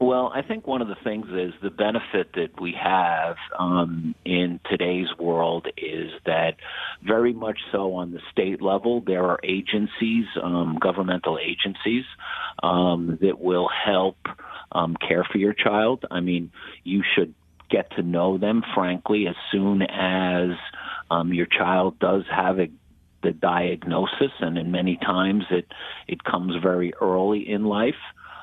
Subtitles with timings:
[0.00, 4.60] Well, I think one of the things is the benefit that we have um, in
[4.70, 6.54] today's world is that
[7.02, 12.04] very much so on the state level, there are agencies, um, governmental agencies,
[12.62, 14.18] um, that will help
[14.70, 16.04] um, care for your child.
[16.08, 16.52] I mean,
[16.84, 17.34] you should
[17.68, 20.50] get to know them, frankly, as soon as
[21.10, 22.68] um, your child does have a
[23.20, 25.66] the diagnosis, and in many times it
[26.06, 27.96] it comes very early in life.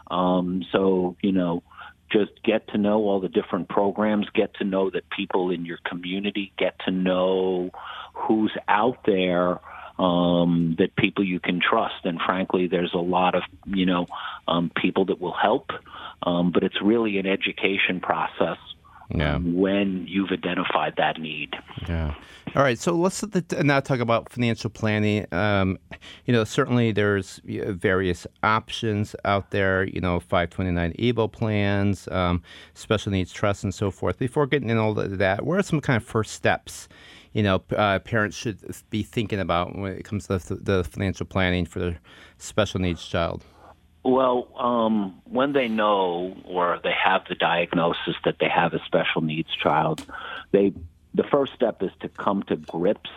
[0.09, 1.63] Um, so, you know,
[2.11, 5.79] just get to know all the different programs, get to know that people in your
[5.85, 7.71] community, get to know
[8.13, 9.59] who's out there
[9.97, 12.03] um, that people you can trust.
[12.03, 14.07] And frankly, there's a lot of you know
[14.47, 15.71] um, people that will help,
[16.23, 18.57] um, but it's really an education process
[19.09, 19.37] yeah.
[19.37, 21.55] when you've identified that need.
[21.87, 22.13] Yeah.
[22.55, 22.79] All right.
[22.79, 25.25] So let's now talk about financial planning.
[25.33, 25.77] Um,
[26.25, 29.83] you know, certainly there's various options out there.
[29.83, 32.41] You know, 529 ABLE plans, um,
[32.73, 34.17] special needs trusts, and so forth.
[34.17, 36.87] Before getting into all of that, what are some kind of first steps?
[37.33, 41.25] You know, uh, parents should be thinking about when it comes to the, the financial
[41.25, 41.99] planning for their
[42.37, 43.43] special needs child.
[44.05, 49.21] Well, um, when they know or they have the diagnosis that they have a special
[49.21, 50.05] needs child,
[50.51, 50.73] they
[51.15, 53.09] the first step is to come to grips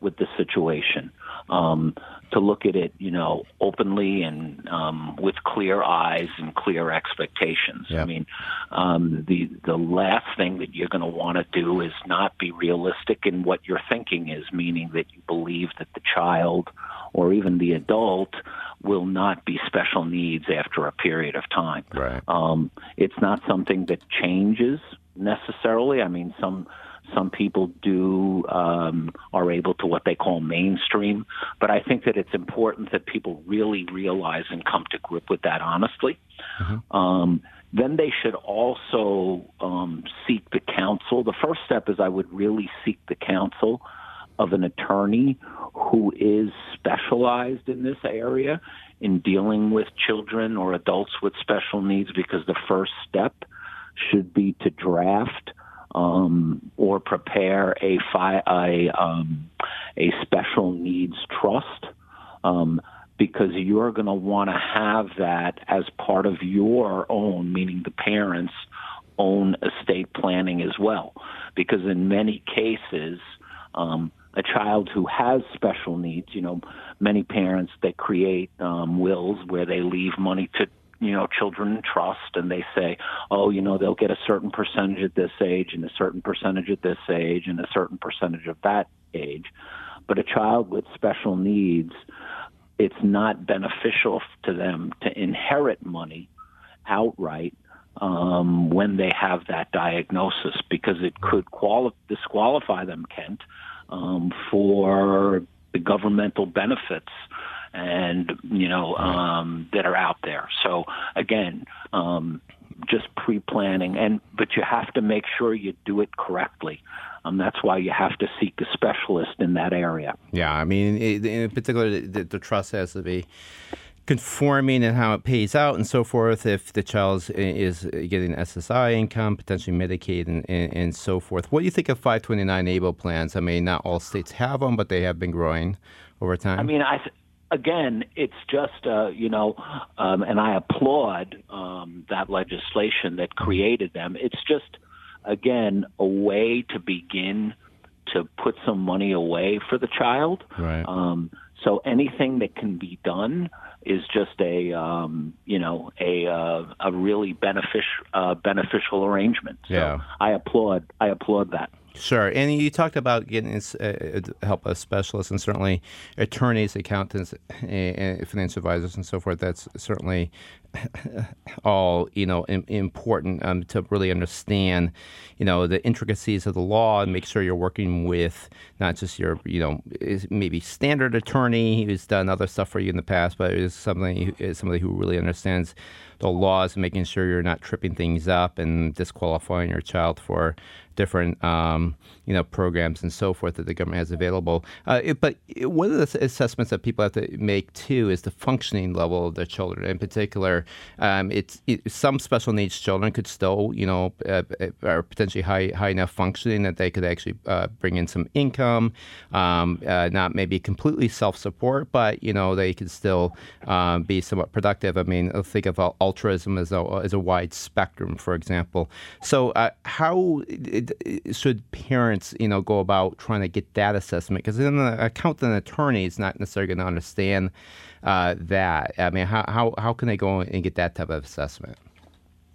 [0.00, 1.12] with the situation,
[1.48, 1.94] um,
[2.32, 7.86] to look at it, you know, openly and um, with clear eyes and clear expectations.
[7.90, 8.26] I mean,
[8.70, 12.50] um, the the last thing that you're going to want to do is not be
[12.50, 16.68] realistic in what your thinking is, meaning that you believe that the child
[17.12, 18.34] or even the adult
[18.82, 21.84] will not be special needs after a period of time.
[21.94, 22.22] Right.
[22.28, 24.80] Um, it's not something that changes
[25.14, 26.02] necessarily.
[26.02, 26.66] I mean, some
[27.14, 31.26] Some people do um, are able to what they call mainstream,
[31.60, 35.42] but I think that it's important that people really realize and come to grip with
[35.42, 36.18] that honestly.
[36.60, 36.96] Mm-hmm.
[36.96, 37.42] Um,
[37.72, 41.24] then they should also um, seek the counsel.
[41.24, 43.80] The first step is I would really seek the counsel
[44.38, 45.38] of an attorney
[45.74, 48.60] who is specialized in this area
[49.00, 53.34] in dealing with children or adults with special needs because the first step
[54.10, 55.52] should be to draft
[55.96, 59.50] um, or prepare a fi- a, um,
[59.96, 61.86] a special needs trust
[62.44, 62.80] um,
[63.18, 67.90] because you're going to want to have that as part of your own, meaning the
[67.90, 68.52] parents'
[69.18, 71.14] own estate planning as well.
[71.56, 73.18] Because in many cases,
[73.74, 76.60] um, a child who has special needs, you know,
[77.00, 80.66] many parents they create um, wills where they leave money to
[81.00, 82.96] you know children trust and they say
[83.30, 86.70] oh you know they'll get a certain percentage at this age and a certain percentage
[86.70, 89.46] at this age and a certain percentage of that age.
[90.08, 91.92] But a child with special needs
[92.78, 96.28] it's not beneficial to them to inherit money
[96.86, 97.54] outright
[98.00, 103.40] um, when they have that diagnosis because it could quali- disqualify them, Kent,
[103.88, 107.12] um, for the governmental benefits
[107.76, 110.48] and you know um, that are out there.
[110.62, 110.84] So
[111.14, 112.40] again, um,
[112.88, 116.82] just pre-planning, and but you have to make sure you do it correctly.
[117.24, 120.16] Um, that's why you have to seek a specialist in that area.
[120.30, 123.26] Yeah, I mean, in particular, the, the trust has to be
[124.06, 126.46] conforming and how it pays out and so forth.
[126.46, 131.50] If the child is getting SSI income, potentially Medicaid and, and, and, so forth.
[131.50, 133.34] What do you think of 529 ABLE plans?
[133.34, 135.76] I mean, not all states have them, but they have been growing
[136.20, 136.60] over time.
[136.60, 136.98] I mean, I.
[136.98, 137.10] Th-
[137.50, 139.54] again, it's just uh, you know,
[139.98, 144.16] um, and I applaud um, that legislation that created them.
[144.18, 144.78] It's just
[145.24, 147.54] again a way to begin
[148.14, 150.44] to put some money away for the child.
[150.58, 150.84] Right.
[150.86, 151.30] Um,
[151.64, 153.50] so anything that can be done
[153.84, 159.58] is just a um, you know a uh, a really beneficial uh, beneficial arrangement.
[159.68, 159.98] So yeah.
[160.20, 161.70] I applaud I applaud that.
[161.98, 165.80] Sure, and you talked about getting uh, help of specialists and certainly
[166.18, 167.32] attorneys, accountants,
[167.62, 169.38] and financial advisors, and so forth.
[169.38, 170.30] That's certainly
[171.64, 174.92] all you know important um, to really understand
[175.38, 178.48] you know the intricacies of the law and make sure you're working with
[178.78, 179.82] not just your you know
[180.30, 184.34] maybe standard attorney who's done other stuff for you in the past but is somebody
[184.38, 185.74] is somebody who really understands
[186.18, 190.56] the laws and making sure you're not tripping things up and disqualifying your child for
[190.96, 191.94] different um,
[192.26, 194.64] you know programs and so forth that the government has available.
[194.86, 198.30] Uh, it, but one of the assessments that people have to make too is the
[198.30, 199.88] functioning level of their children.
[199.88, 200.64] In particular,
[200.98, 205.42] um, it's it, some special needs children could still you know uh, uh, are potentially
[205.42, 208.92] high high enough functioning that they could actually uh, bring in some income,
[209.32, 214.20] um, uh, not maybe completely self support, but you know they could still um, be
[214.20, 214.96] somewhat productive.
[214.98, 218.90] I mean, think of autism as a as a wide spectrum, for example.
[219.22, 220.42] So uh, how
[221.32, 224.44] should parents, you know, go about trying to get that assessment?
[224.44, 227.50] Because then the accountant attorney is not necessarily going to understand
[228.02, 228.92] uh, that.
[228.98, 231.78] I mean, how, how how can they go and get that type of assessment?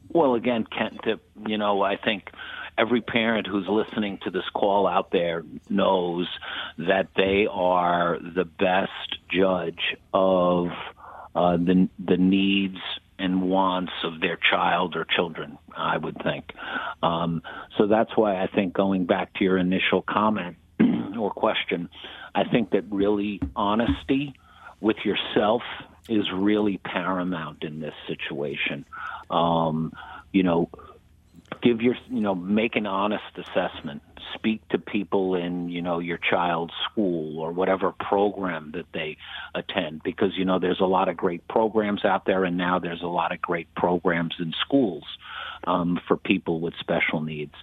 [0.10, 1.02] Well, again, Kent,
[1.48, 2.32] you know, I think
[2.78, 6.28] every parent who's listening to this call out there knows
[6.78, 10.68] that they are the best judge of
[11.36, 12.80] uh, the the needs
[13.22, 16.52] and wants of their child or children, I would think.
[17.04, 17.42] Um,
[17.78, 20.58] so that's why I think going back to your initial comment
[21.18, 21.90] or question,
[22.34, 24.34] I think that really honesty
[24.80, 25.62] with yourself
[26.10, 28.86] is really paramount in this situation.
[29.30, 29.94] Um,
[30.34, 30.70] you know,
[31.62, 34.02] give your you know make an honest assessment.
[34.36, 39.18] Speak to people in you know your child's school or whatever program that they
[39.56, 43.02] attend because you know there's a lot of great programs out there and now there's
[43.02, 45.04] a lot of great programs in schools
[45.66, 47.54] um, for people with special needs.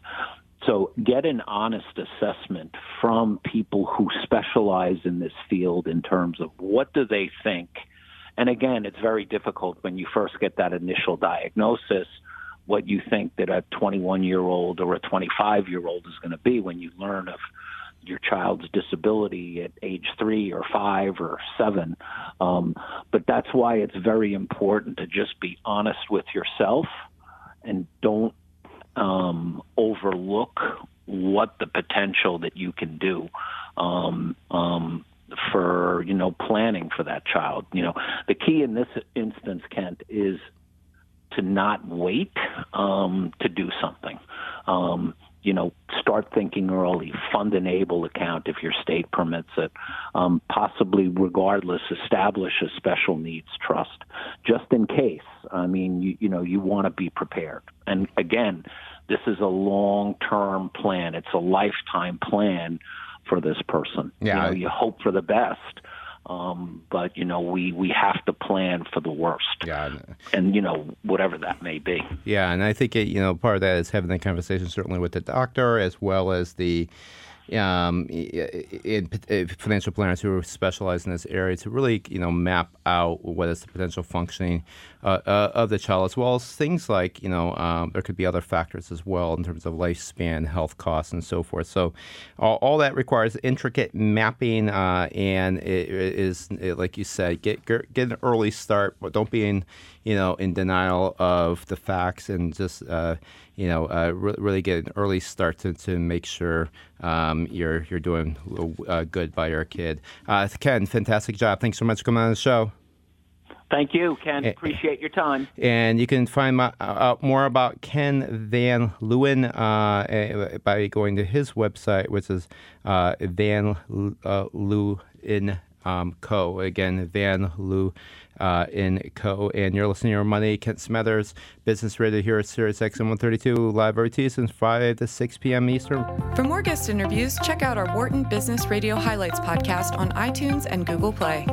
[0.66, 6.50] So get an honest assessment from people who specialize in this field in terms of
[6.58, 7.70] what do they think.
[8.36, 12.06] And again it's very difficult when you first get that initial diagnosis
[12.68, 16.32] what you think that a 21 year old or a 25 year old is going
[16.32, 17.40] to be when you learn of
[18.02, 21.96] your child's disability at age three or five or seven.
[22.40, 22.74] Um,
[23.10, 26.86] but that's why it's very important to just be honest with yourself
[27.64, 28.34] and don't
[28.96, 30.60] um, overlook
[31.06, 33.30] what the potential that you can do
[33.78, 35.06] um, um,
[35.52, 37.64] for you know planning for that child.
[37.72, 37.94] You know,
[38.26, 40.38] the key in this instance, Kent, is
[41.38, 42.32] to not wait
[42.72, 44.18] um, to do something.
[44.66, 47.12] Um, you know, start thinking early.
[47.32, 49.70] Fund an able account if your state permits it.
[50.14, 54.02] Um, possibly, regardless, establish a special needs trust
[54.44, 55.20] just in case.
[55.52, 57.62] I mean, you, you know, you want to be prepared.
[57.86, 58.64] And again,
[59.08, 61.14] this is a long-term plan.
[61.14, 62.80] It's a lifetime plan
[63.28, 64.10] for this person.
[64.20, 64.34] Yeah.
[64.34, 65.80] You, know, you hope for the best.
[66.28, 69.64] Um, but you know, we we have to plan for the worst.
[69.64, 69.96] Yeah.
[70.32, 72.02] And you know, whatever that may be.
[72.24, 74.98] Yeah, and I think it, you know part of that is having the conversation certainly
[74.98, 76.88] with the doctor as well as the
[77.54, 82.70] um, in, in financial planners who specialize in this area to really you know map
[82.86, 84.64] out what is the potential functioning
[85.02, 88.16] uh, uh, of the child, as well as things like you know um, there could
[88.16, 91.66] be other factors as well in terms of lifespan, health costs, and so forth.
[91.66, 91.92] So
[92.38, 97.42] all, all that requires intricate mapping, uh, and it, it is it, like you said,
[97.42, 99.64] get get an early start, but don't be in
[100.04, 103.16] you know in denial of the facts and just uh,
[103.58, 107.84] you know uh, re- really get an early start to, to make sure um, you're
[107.90, 108.36] you're doing
[108.86, 110.00] uh, good by your kid.
[110.60, 111.60] Ken, fantastic job.
[111.60, 112.72] Thanks so much for coming on the show.
[113.70, 114.46] Thank you, Ken.
[114.46, 115.46] Appreciate your time.
[115.58, 121.24] And you can find out uh, more about Ken Van Leeuwen uh, by going to
[121.24, 122.48] his website, which is
[122.86, 123.76] uh, Van
[124.24, 126.60] uh, Leeuwen um, Co.
[126.60, 127.92] Again, Van Leeuwen
[128.40, 129.50] uh, in Co.
[129.54, 133.54] And you're listening to Your Money, Kent Smetters, Business Radio here at Sirius XM 132,
[133.54, 135.70] live every Tuesday, 5 to 6 p.m.
[135.70, 136.04] Eastern.
[136.34, 140.86] For more guest interviews, check out our Wharton Business Radio Highlights podcast on iTunes and
[140.86, 141.46] Google Play.